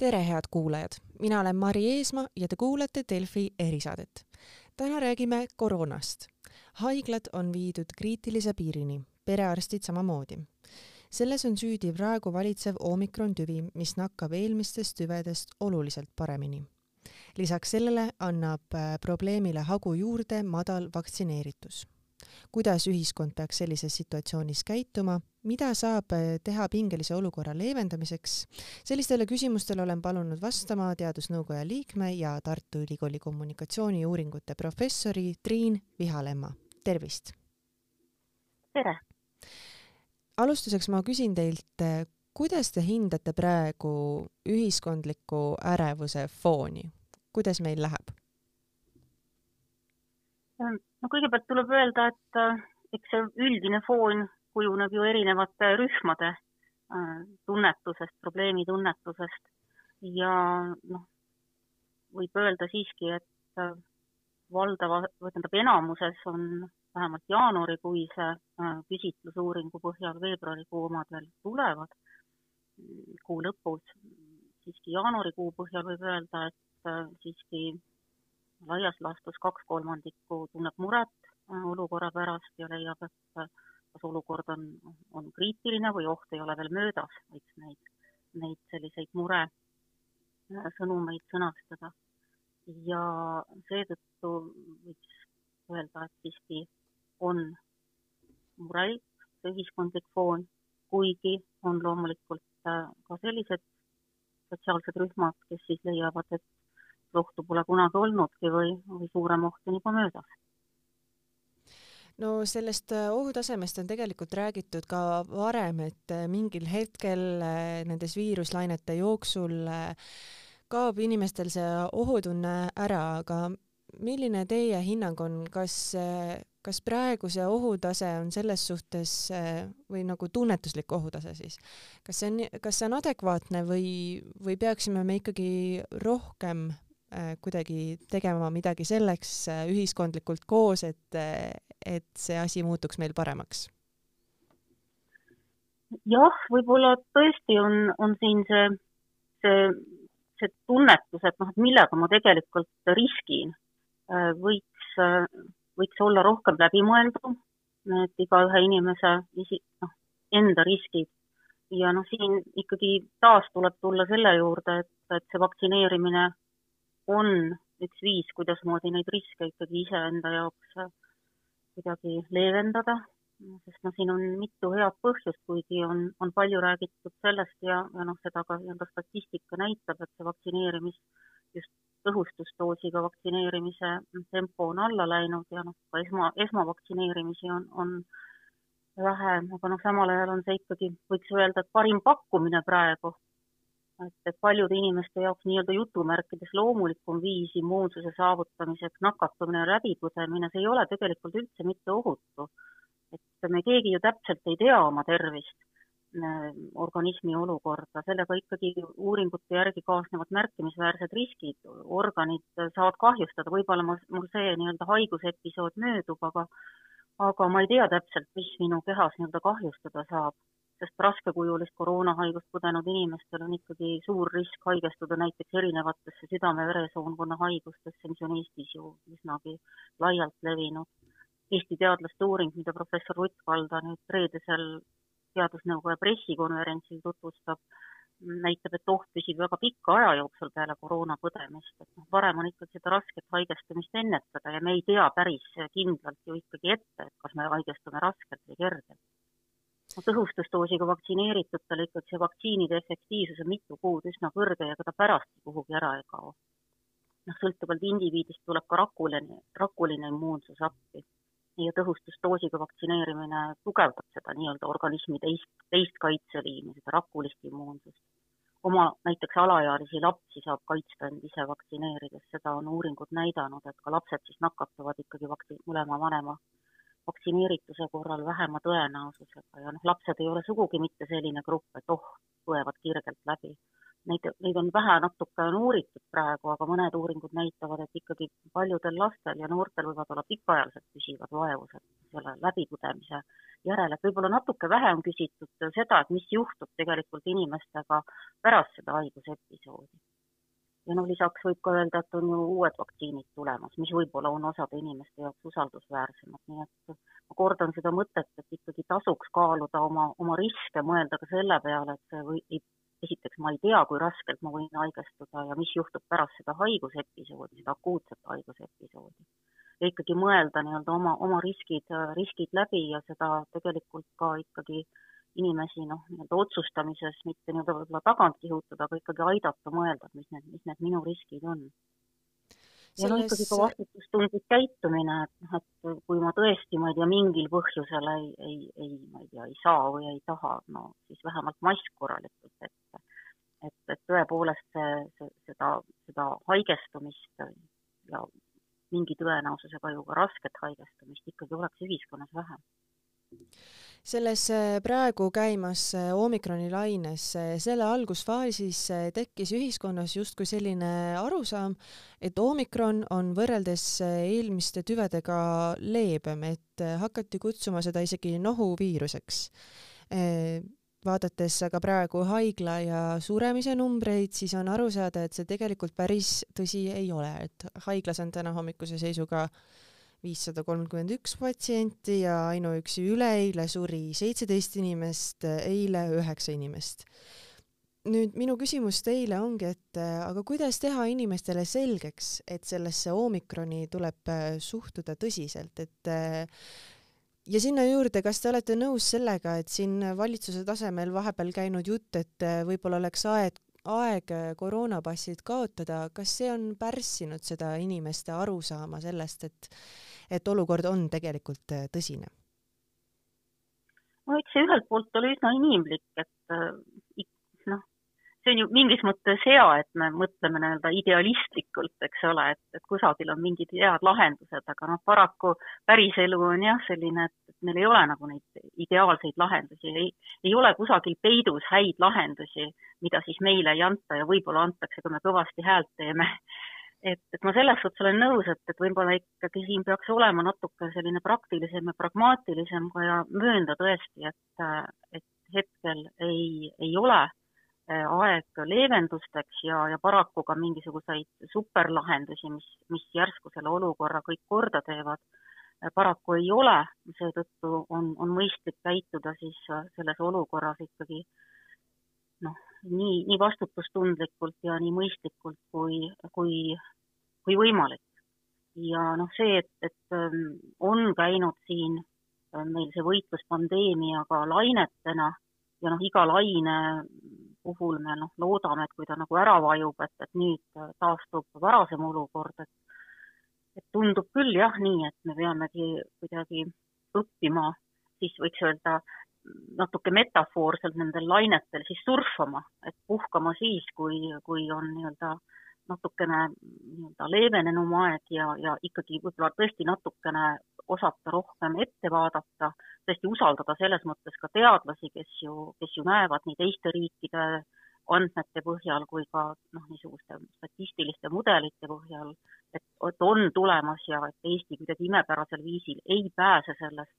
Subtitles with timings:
[0.00, 4.26] tere, head kuulajad, mina olen Mari Eesmaa ja te kuulate Delfi erisaadet.
[4.76, 6.26] täna räägime koroonast.
[6.72, 10.38] haiglad on viidud kriitilise piirini, perearstid samamoodi.
[11.10, 16.62] selles on süüdi praegu valitsev omikron tüvi, mis nakkab eelmistest tüvedest oluliselt paremini.
[17.36, 21.86] lisaks sellele annab äh, probleemile hagu juurde madal vaktsineeritus
[22.52, 28.46] kuidas ühiskond peaks sellises situatsioonis käituma, mida saab eh, teha pingelise olukorra leevendamiseks.
[28.84, 36.52] sellistele küsimustele olen palunud vastama Teadusnõukoja liikme ja Tartu Ülikooli kommunikatsiooniuuringute professori Triin Vihalemma.
[36.84, 37.32] tervist!
[38.72, 38.98] tere!
[40.36, 46.90] alustuseks ma küsin teilt, eh, kuidas te hindate praegu ühiskondliku ärevuse fooni,
[47.32, 48.16] kuidas meil läheb?
[51.02, 52.62] No kõigepealt tuleb öelda, et äh,
[52.96, 57.14] eks see üldine foon kujuneb ju erinevate rühmade äh,
[57.48, 59.54] tunnetusest, probleemi tunnetusest
[60.16, 60.34] ja
[60.92, 61.06] noh,
[62.16, 63.74] võib öelda siiski, et äh,
[64.52, 66.46] valdava, või tähendab enamuses on
[66.96, 68.24] vähemalt jaanuarikuise
[68.90, 71.92] küsitlusuuringu põhjal, veebruarikuu omad veel tulevad.
[73.22, 73.92] Kuu lõpus,
[74.64, 76.90] siiski jaanuarikuu põhjal võib öelda, et
[77.22, 77.62] siiski
[78.68, 83.48] laias laastus kaks kolmandikku tunneb muret äh, olukorra pärast ja leiab, et äh,
[83.92, 84.66] kas olukord on,
[85.12, 87.90] on kriitiline või oht ei ole veel möödas, võiks neid,
[88.42, 91.92] neid selliseid mure äh, sõnumeid sõnastada.
[92.86, 93.02] ja
[93.68, 94.30] seetõttu
[94.84, 95.14] võiks
[95.72, 96.66] öelda, et siiski
[97.20, 97.40] on
[98.56, 100.44] murelik see ühiskondlik foon,
[100.92, 103.62] kuigi on loomulikult ka sellised
[104.50, 106.44] sotsiaalsed rühmad, kes siis leiavad, et
[107.18, 110.38] ohtu pole kunagi olnudki või, või suurem oht on juba möödas?
[112.20, 118.16] No sellest äh, ohutasemest on tegelikult räägitud ka varem, et äh, mingil hetkel äh, nendes
[118.18, 119.54] viiruslainete jooksul
[120.70, 123.38] kaob inimestel see ohutunne ära, aga
[124.04, 125.96] milline teie hinnang on, kas,
[126.62, 129.14] kas praegu see ohutase on selles suhtes
[129.90, 131.56] või nagu tunnetuslik ohutase siis,
[132.06, 133.88] kas see on, kas see on adekvaatne või,
[134.38, 135.50] või peaksime me ikkagi
[136.04, 136.68] rohkem
[137.42, 141.50] kuidagi tegema midagi selleks äh, ühiskondlikult koos, et, äh,
[141.86, 143.68] et see asi muutuks meil paremaks?
[146.06, 148.66] jah, võib-olla tõesti on, on siin see,
[149.42, 149.64] see,
[150.38, 153.50] see tunnetus, et noh, et millega ma tegelikult riskin,
[154.38, 154.92] võiks,
[155.78, 157.34] võiks olla rohkem läbimõeldum,
[158.04, 159.90] et igaühe inimese isi-, noh,
[160.30, 161.10] enda riskid
[161.74, 162.92] ja noh, siin ikkagi
[163.22, 166.28] taas tuleb tulla selle juurde, et, et see vaktsineerimine
[167.18, 167.30] on
[167.84, 170.90] üks viis, kuidasmoodi neid riske ikkagi iseenda jaoks äh,
[171.74, 172.96] kuidagi leevendada,
[173.64, 178.06] sest noh, siin on mitu head põhjust, kuigi on, on palju räägitud sellest ja, ja
[178.08, 180.98] noh, seda ka nii-öelda statistika näitab, et see vaktsineerimis,
[181.56, 181.72] just
[182.06, 183.92] tõhustusdoosiga vaktsineerimise
[184.34, 187.96] tempo on alla läinud ja noh, ka esma, esmavaktsineerimisi on, on
[189.08, 193.14] vähem, aga noh, samal ajal on see ikkagi, võiks öelda, et parim pakkumine praegu
[194.06, 200.62] et, et paljude inimeste jaoks nii-öelda jutumärkides loomulikum viis immuunsuse saavutamiseks nakatumine ja läbipõdemine, see
[200.62, 202.48] ei ole tegelikult üldse mitte ohutu.
[203.14, 205.56] et me keegi ju täpselt ei tea oma tervist,
[206.24, 206.44] äh,
[206.84, 208.70] organismi olukorda, sellega ikkagi
[209.08, 211.58] uuringute järgi kaasnevad märkimisväärsed riskid,
[212.02, 212.44] organid
[212.76, 216.46] saavad kahjustada, võib-olla ma, mul see nii-öelda haigusepisood möödub, aga
[217.28, 220.38] aga ma ei tea täpselt, mis minu kehas nii-öelda kahjustada saab
[220.80, 228.22] sest raskekujulist koroonahaigust põdenud inimestel on ikkagi suur risk haigestuda näiteks erinevatesse südame-veresoonkonna haigustesse, mis
[228.26, 229.58] on Eestis ju üsnagi
[230.04, 230.88] laialt levinud.
[231.56, 234.66] Eesti teadlaste uuring, mida professor Rutt Valda nüüd reedesel
[235.36, 237.60] teadusnõukoja pressikonverentsil tutvustab,
[238.46, 242.48] näitab, et oht püsib väga pika aja jooksul peale koroona põdemist, et noh, parem on
[242.50, 245.46] ikkagi seda rasket haigestumist ennetada ja me ei tea päris
[245.76, 249.19] kindlalt ju ikkagi ette, et kas me haigestume raskelt või kergelt
[249.98, 255.40] tõhustusdoosiga vaktsineeritutel ikkagi see vaktsiinide efektiivsus on mitu kuud üsna kõrge ja ega ta pärastki
[255.44, 256.34] kuhugi ära ei kao.
[257.26, 261.02] noh, sõltuvalt indiviidist tuleb ka rakuline, rakuline immuunsus appi
[261.64, 268.00] ja tõhustusdoosiga vaktsineerimine tugevdab seda nii-öelda organismi teist, teist kaitseliini, seda rakulist immuunsust.
[268.68, 273.90] oma näiteks alaealisi lapsi saab kaitsta end ise vaktsineerides, seda on uuringud näidanud, et ka
[273.96, 276.36] lapsed siis nakatuvad ikkagi vaktsiin, mõlema vanema
[277.10, 282.10] vaktsineerituse korral vähema tõenäosusega ja noh, lapsed ei ole sugugi mitte selline grupp, et oh,
[282.48, 283.54] põevad kirgelt läbi.
[284.10, 288.96] Neid, neid on vähe natuke on uuritud praegu, aga mõned uuringud näitavad, et ikkagi paljudel
[289.02, 291.84] lastel ja noortel võivad olla pikaajalised püsivad vaevused
[292.14, 293.20] selle läbipõdemise
[293.68, 298.00] järele, et võib-olla natuke vähe on küsitud seda, et mis juhtub tegelikult inimestega
[298.46, 300.00] pärast seda haigusepisoodi.
[300.88, 304.48] Ja noh, lisaks võib ka öelda, et on ju uued vaktsiinid tulemas, mis võib-olla on
[304.50, 310.10] osade inimeste jaoks usaldusväärsemad, nii et ma kordan seda mõtet, et ikkagi tasuks kaaluda oma,
[310.24, 312.62] oma riske, mõelda ka selle peale, et see või,
[313.06, 317.60] esiteks ma ei tea, kui raskelt ma võin haigestuda ja mis juhtub pärast seda haigusepisoodi,
[317.60, 319.28] seda akuutset haigusepisoodi.
[319.80, 321.88] Ja ikkagi mõelda nii-öelda oma, oma riskid,
[322.18, 324.84] riskid läbi ja seda tegelikult ka ikkagi
[325.38, 330.50] inimesi noh, nii-öelda otsustamises mitte nii-öelda võib-olla tagant kihutada, aga ikkagi aidata mõelda, mis need,
[330.54, 331.62] mis need minu riskid on.
[332.98, 337.08] ja noh, ikkagi ka vastutustundlik käitumine, et noh, et kui ma tõesti, ma ei tea,
[337.12, 341.22] mingil põhjusel ei, ei, ei, ma ei tea, ei saa või ei taha, no siis
[341.28, 343.02] vähemalt mask korralikult ette.
[343.68, 345.74] et, et tõepoolest see, see, seda,
[346.08, 347.46] seda haigestumist
[348.10, 348.24] ja
[348.90, 352.62] mingi tõenäosusega ju ka rasket haigestumist ikkagi oleks ühiskonnas vähem
[354.02, 358.80] selles äh, praegu käimas äh, omikroni laines, äh, selle algusfaasis
[359.14, 361.76] tekkis ühiskonnas justkui selline arusaam,
[362.20, 365.40] et omikron on võrreldes eelmiste tüvedega
[365.80, 369.40] leebem, et hakati kutsuma seda isegi nohuviiruseks.
[371.00, 376.42] Vaadates aga praegu haigla ja suremise numbreid, siis on aru saada, et see tegelikult päris
[376.56, 379.46] tõsi ei ole, et haiglas on täna hommikuse seisuga
[380.24, 387.06] viissada kolmkümmend üks patsienti ja ainuüksi üleeile suri seitseteist inimest, eile üheksa inimest.
[388.10, 394.32] nüüd minu küsimus teile ongi, et aga kuidas teha inimestele selgeks, et sellesse omikroni tuleb
[394.64, 396.08] suhtuda tõsiselt, et
[397.50, 402.14] ja sinna juurde, kas te olete nõus sellega, et siin valitsuse tasemel vahepeal käinud jutt,
[402.20, 408.32] et äh, võib-olla oleks aeg, aeg äh, koroonapassid kaotada, kas see on pärssinud seda inimeste
[408.32, 409.70] arusaama sellest, et,
[410.30, 412.28] et olukord on tegelikult äh, tõsine?
[414.26, 416.74] no eks see ühelt poolt oli üsna inimlik, et noh,
[418.44, 422.82] see on ju mingis mõttes hea, et me mõtleme nii-öelda idealistlikult, eks ole, et, et
[422.88, 425.54] kusagil on mingid head lahendused, aga noh, paraku
[425.88, 430.10] päriselu on jah, selline, et meil ei ole nagu neid ideaalseid lahendusi, ei,
[430.44, 432.70] ei ole kusagil peidus häid lahendusi,
[433.04, 436.28] mida siis meile ei anta ja võib-olla antakse, kui me kõvasti häält teeme.
[437.10, 440.88] et, et ma selles suhtes olen nõus, et, et võib-olla ikkagi siin peaks olema natuke
[440.94, 444.64] selline praktilisem ja pragmaatilisem ja möönda tõesti, et,
[445.16, 447.20] et hetkel ei, ei ole
[447.88, 454.82] aeg leevendusteks ja, ja paraku ka mingisuguseid superlahendusi, mis, mis järsku selle olukorra kõik korda
[454.86, 455.18] teevad,
[455.82, 456.76] äh, paraku ei ole,
[457.18, 461.24] seetõttu on, on mõistlik käituda siis äh, selles olukorras ikkagi
[462.46, 466.04] noh, nii, nii vastutustundlikult ja nii mõistlikult kui,
[466.34, 466.76] kui,
[467.44, 468.04] kui võimalik.
[468.76, 471.98] ja noh, see, et, et ähm, on käinud siin
[472.54, 475.28] meil see võitlus pandeemiaga lainetena
[475.82, 476.76] ja noh, iga laine
[477.62, 480.62] puhul me noh, loodame, et kui ta nagu ära vajub, et, et nüüd
[481.02, 482.70] taastub varasem olukord, et
[483.78, 485.88] et tundub küll jah nii, et me peamegi
[486.20, 486.64] kuidagi
[487.16, 487.68] õppima,
[488.18, 488.98] siis võiks öelda
[489.78, 495.36] natuke metafoorselt nendel lainetel siis surfama, et puhkama siis, kui, kui on nii-öelda
[495.90, 500.44] natukene nii-öelda leevenenum aeg ja, ja ikkagi võib-olla tõesti natukene
[500.96, 502.72] osata rohkem ette vaadata,
[503.06, 507.46] tõesti usaldada selles mõttes ka teadlasi, kes ju, kes ju näevad nii teiste riikide
[508.16, 509.44] andmete põhjal kui ka
[509.76, 512.32] noh, niisuguste statistiliste mudelite põhjal,
[512.74, 517.16] et, et on tulemas ja et Eesti kuidagi imepärasel viisil ei pääse sellest,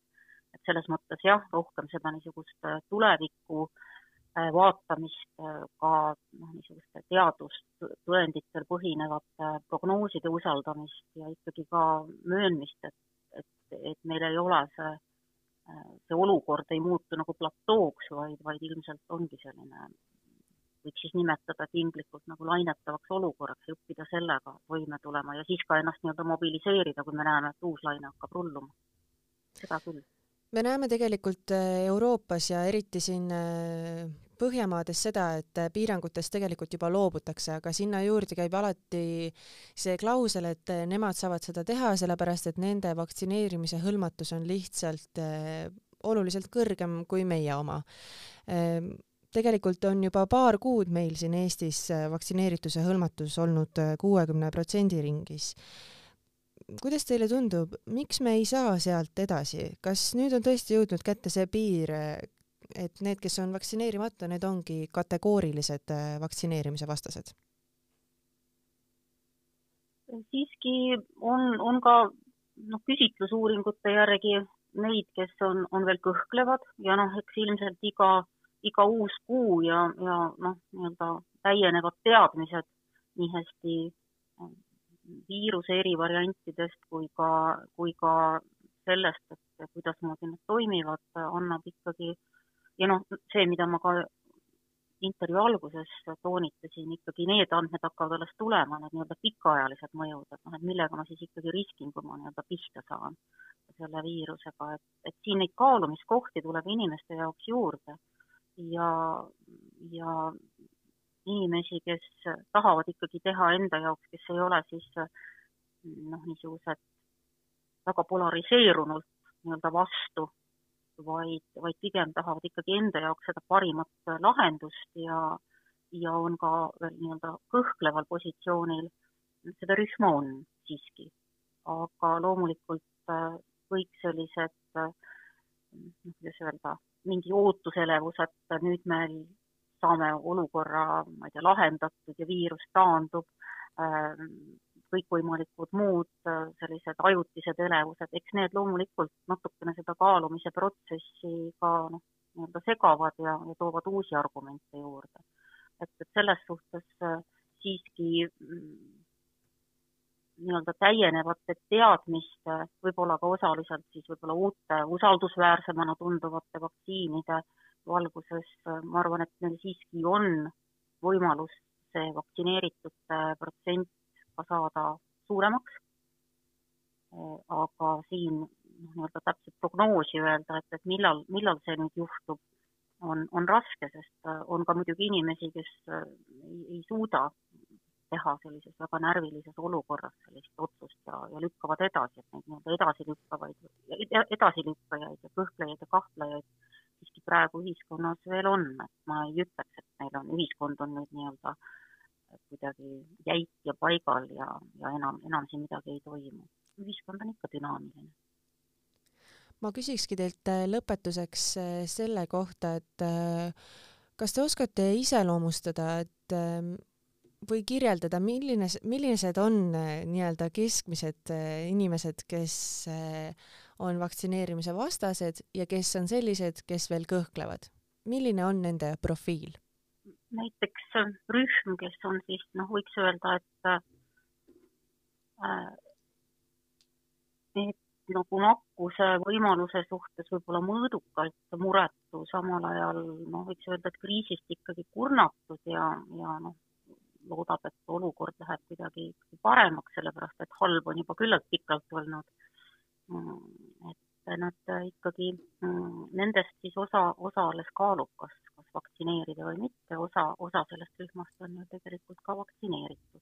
[0.56, 5.94] et selles mõttes jah, rohkem seda niisugust tulevikku äh, vaatamist, äh, ka
[6.42, 11.86] noh, niisuguste teadustõenditel põhinevate prognooside usaldamist ja ikkagi ka
[12.34, 12.98] möönmist, et
[13.72, 14.94] et meil ei ole see,
[16.08, 19.90] see olukord ei muutu nagu platooks, vaid, vaid ilmselt ongi selline,
[20.86, 25.78] võiks siis nimetada tinglikult nagu lainetavaks olukorraks ja õppida sellega toime tulema ja siis ka
[25.82, 28.74] ennast nii-öelda mobiliseerida, kui me näeme, et uus laine hakkab rulluma.
[29.62, 30.02] seda küll
[30.52, 34.10] me näeme tegelikult äh, Euroopas ja eriti siin äh,
[34.42, 40.50] Põhjamaades seda, et äh, piirangutest tegelikult juba loobutakse, aga sinna juurde käib alati see klausel,
[40.52, 45.22] et nemad saavad seda teha, sellepärast et nende vaktsineerimise hõlmatus on lihtsalt
[46.10, 47.78] oluliselt kõrgem kui meie oma.
[48.50, 48.92] Ähm,
[49.32, 55.54] tegelikult on juba paar kuud meil siin Eestis vaktsineerituse hõlmatus olnud kuuekümne protsendi ringis
[56.82, 61.32] kuidas teile tundub, miks me ei saa sealt edasi, kas nüüd on tõesti jõudnud kätte
[61.34, 61.92] see piir,
[62.76, 67.34] et need, kes on vaktsineerimata, need ongi kategoorilised äh, vaktsineerimise vastased?
[70.12, 74.34] siiski on, on ka noh, küsitlusuuringute järgi
[74.84, 78.10] neid, kes on, on veel kõhklevad ja noh, eks ilmselt iga,
[78.68, 81.14] iga uus kuu ja, ja noh, nii-öelda
[81.48, 82.68] täienevad teadmised
[83.20, 84.52] nii hästi äh,
[85.32, 87.30] viiruse eri variantidest kui ka,
[87.76, 88.14] kui ka
[88.86, 92.14] sellest, et kuidasmoodi nad toimivad, annab ikkagi
[92.82, 93.94] ja noh, see, mida ma ka
[95.06, 100.58] intervjuu alguses toonitasin, ikkagi need andmed hakkavad alles tulema, need nii-öelda pikaajalised mõjud, et noh,
[100.58, 103.18] et millega ma siis ikkagi riskin, kui ma nii-öelda pihta saan
[103.78, 107.98] selle viirusega, et, et siin neid kaalumiskohti tuleb inimeste jaoks juurde
[108.76, 108.90] ja,
[109.96, 110.16] ja
[111.26, 112.06] inimesi, kes
[112.54, 116.82] tahavad ikkagi teha enda jaoks, kes ei ole siis noh, niisugused
[117.90, 119.08] väga polariseerunult
[119.42, 120.30] nii-öelda vastu
[121.06, 125.20] vaid, vaid pigem tahavad ikkagi enda jaoks seda parimat lahendust ja,
[126.04, 128.88] ja on ka veel nii-öelda kõhkleval positsioonil,
[129.60, 130.32] seda rühma on
[130.68, 131.10] siiski.
[131.72, 133.36] aga loomulikult äh,
[133.70, 134.88] kõik sellised, äh,
[135.78, 136.72] noh, kuidas öelda,
[137.06, 139.02] mingi ootuselevus, et nüüd me
[139.82, 143.28] saame olukorra, ma ei tea, lahendatud ja viirus taandub,
[143.82, 144.26] äh,
[144.94, 152.04] kõikvõimalikud muud äh, sellised ajutised elevused, eks need loomulikult natukene seda kaalumise protsessi ka noh,
[152.36, 155.24] nii-öelda segavad ja, ja toovad uusi argumente juurde.
[155.82, 157.22] et, et selles suhtes äh,
[157.62, 158.92] siiski mm,
[160.42, 167.42] nii-öelda täienevate teadmiste, võib-olla ka osaliselt siis võib-olla uute usaldusväärsemana tunduvate vaktsiinide
[167.88, 170.48] valguses, äh, ma arvan, et meil siiski on
[171.04, 171.54] võimalus
[171.92, 173.90] see vaktsineeritute protsent
[174.42, 174.86] ka saada
[175.28, 175.80] suuremaks.
[177.62, 178.50] aga siin noh,
[178.96, 182.40] nii-öelda täpset prognoosi öelda, et, et millal, millal see nüüd juhtub,
[183.02, 186.06] on, on raske, sest äh, on ka muidugi inimesi, kes äh,
[186.70, 187.26] ei, suuda
[188.12, 193.70] teha sellises väga närvilises olukorras sellist otsust ja, ja lükkavad edasi, et neid nii-öelda edasilükkavaid,
[194.38, 196.48] edasilükkajaid ja kõhklejaid ja kahtlejaid
[197.02, 201.16] siiski praegu ühiskonnas veel on, et ma ei ütleks, et meil on, ühiskond on nüüd
[201.18, 201.81] nii-öelda äh,
[202.50, 202.98] kuidagi
[203.28, 204.48] jäik ja paigal ja,
[204.82, 206.46] ja enam, enam siin midagi ei toimu.
[206.82, 208.12] ühiskond on ikka dünaamiline.
[209.62, 213.52] ma küsikski teilt äh, lõpetuseks äh, selle kohta, et äh,
[214.18, 216.36] kas te oskate iseloomustada, et
[217.50, 222.54] või kirjeldada, milline, millised on nii-öelda keskmised inimesed, kes
[223.82, 227.72] on vaktsineerimise vastased ja kes on sellised, kes veel kõhklevad?
[228.06, 229.58] milline on nende profiil?
[230.40, 230.98] Näiteks
[231.36, 233.82] rühm, kes on siis noh, võiks öelda, et äh,
[237.62, 237.78] et
[238.16, 243.02] nagu nakkuse võimaluse suhtes võib-olla mõõdukalt muretu, samal ajal
[243.34, 245.88] noh, võiks öelda, et kriisist ikkagi kurnatud ja,
[246.20, 246.58] ja noh,
[247.30, 249.12] loodab, et olukord läheb kuidagi
[249.46, 252.48] paremaks, sellepärast et halb on juba küllalt pikalt olnud.
[253.12, 255.32] Mm, et nad ikkagi,
[255.66, 258.12] mm, nendest siis osa, osa alles kaalub,
[258.72, 263.22] kas vaktsineerida või mitte, osa, osa sellest rühmast on ju tegelikult ka vaktsineeritud.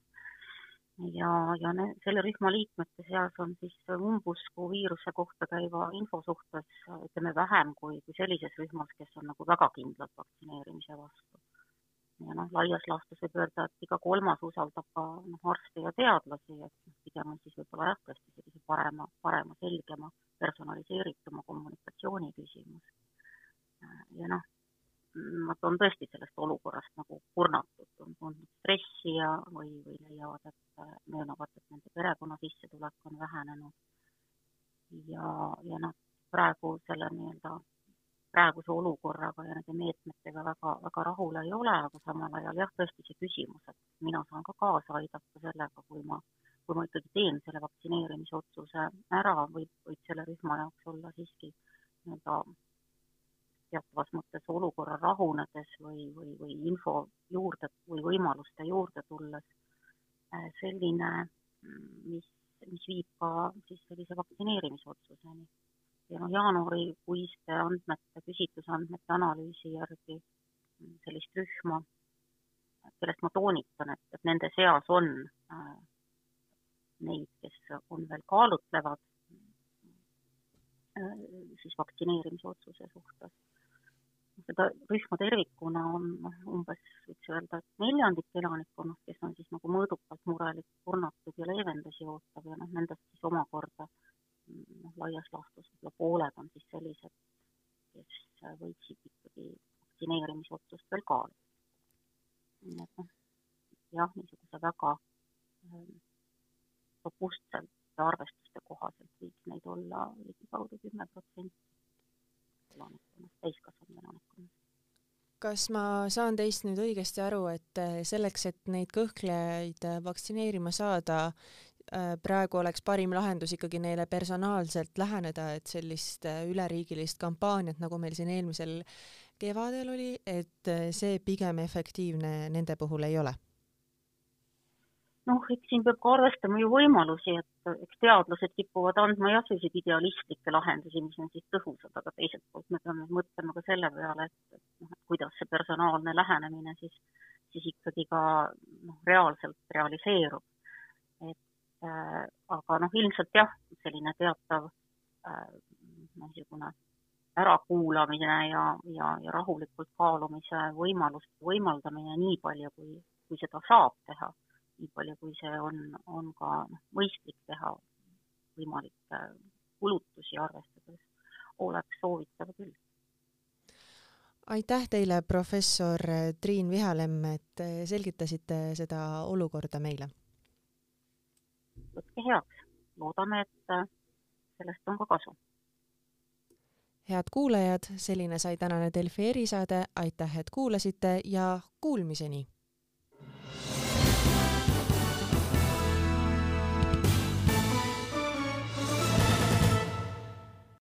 [1.15, 1.29] ja,
[1.61, 6.67] ja ne, selle rühma liikmete seas on siis umbusku viiruse kohta käiva info suhtes
[7.05, 11.41] ütleme vähem kui, kui sellises rühmas, kes on nagu väga kindlad vaktsineerimise vastu.
[12.27, 16.59] ja noh, laias laastus võib öelda, et iga kolmas usaldab ka noh, arste ja teadlasi,
[16.67, 20.11] et noh, pigem on siis võib-olla jah, tõesti sellise parema, parema, selgema,
[20.43, 22.95] personaliseerituma kommunikatsiooni küsimus.
[24.19, 24.48] ja noh,
[25.47, 30.85] nad on tõesti sellest olukorrast nagu kurnatud, on tundnud stressi ja, või, või leiavad, et
[31.15, 33.73] möönavad, et nende perekonna sissetulek on vähenenud.
[35.07, 35.33] ja,
[35.69, 35.97] ja nad
[36.31, 37.51] praegu selle nii-öelda
[38.31, 43.05] praeguse olukorraga ja nende meetmetega väga, väga rahul ei ole, aga samal ajal jah, tõesti
[43.07, 46.19] see küsimus, et mina saan ka kaasa aidata sellega, kui ma,
[46.65, 48.87] kui ma ikkagi teen selle vaktsineerimise otsuse
[49.21, 52.41] ära, võib, võib selle rühma jaoks olla siiski nii-öelda
[53.71, 56.95] teatavas mõttes olukorra rahunedes või, või, või info
[57.33, 59.45] juurde või võimaluste juurde tulles
[60.33, 61.11] äh, selline,
[62.05, 62.27] mis,
[62.67, 65.47] mis viib ka siis sellise vaktsineerimisotsuseni.
[66.09, 70.17] ja noh, jaanuarikuiste andmete, küsitlusandmete analüüsi järgi
[71.05, 71.81] sellist rühma,
[72.99, 75.11] kellest ma toonitan, et, et nende seas on
[75.53, 75.77] äh,
[77.09, 77.57] neid, kes
[77.89, 79.01] on veel kaalutlevad
[80.97, 81.13] äh,
[81.61, 83.33] siis vaktsineerimise otsuse suhtes
[84.47, 86.05] seda rühma tervikuna on
[86.55, 92.07] umbes võiks öelda, et neljandik elanikkonnast, kes on siis nagu mõõdukalt murelik, kurnatud ja leevendusi
[92.13, 97.15] ootav ja noh, nendest siis omakorda noh, laias laastus võib-olla pooled on siis sellised,
[97.95, 98.19] kes
[98.63, 99.47] võiksid ikkagi
[99.81, 101.47] vaktsineerimisotsust veel kaaluda.
[102.67, 103.11] nii et noh,
[103.97, 105.99] jah, niisuguse väga ähm,
[107.05, 111.55] robustselt seniste arvestuste kohaselt võiks neid olla ligikaudu kümme protsenti
[112.75, 114.55] elanikkonnast, täiskasvanud elanikkonnast.
[115.39, 121.29] kas ma saan teist nüüd õigesti aru, et selleks, et neid kõhklejaid vaktsineerima saada,
[121.89, 128.13] Äh, praegu oleks parim lahendus ikkagi neile personaalselt läheneda, et sellist üleriigilist kampaaniat, nagu meil
[128.13, 128.83] siin eelmisel
[129.41, 133.33] kevadel oli, et see pigem efektiivne nende puhul ei ole?
[135.29, 139.75] noh, eks siin peab ka arvestama ju võimalusi, et eks teadlased kipuvad andma jah, selliseid
[139.81, 144.29] idealistlikke lahendusi, mis on siis tõhusad, aga teiselt poolt me peame mõtlema ka selle peale,
[144.29, 146.95] et, et noh, et kuidas see personaalne lähenemine siis,
[147.53, 148.21] siis ikkagi ka
[148.87, 150.45] noh, reaalselt realiseerub.
[151.29, 151.37] et
[151.87, 152.23] Äh,
[152.55, 153.51] aga noh, ilmselt jah,
[153.83, 155.51] selline teatav äh,
[156.19, 156.73] niisugune
[157.39, 158.63] ärakuulamine ja,
[158.97, 162.97] ja, ja rahulikult kaalumise võimalust võimaldamine nii palju, kui,
[163.29, 164.27] kui seda saab teha,
[164.79, 167.73] nii palju, kui see on, on ka noh, mõistlik teha
[168.59, 169.23] võimalikke
[169.79, 171.01] kulutusi arvestades,
[171.59, 172.75] oleks soovitav küll
[174.49, 176.01] aitäh teile, professor
[176.41, 180.07] Triin Vihalemm, et selgitasite seda olukorda meile
[181.95, 182.65] võtke heaks.
[182.99, 183.87] loodame, et äh,
[184.57, 185.35] sellest on ka kasu.
[187.09, 192.47] head kuulajad, selline sai tänane Delfi erisaade, aitäh, et kuulasite ja kuulmiseni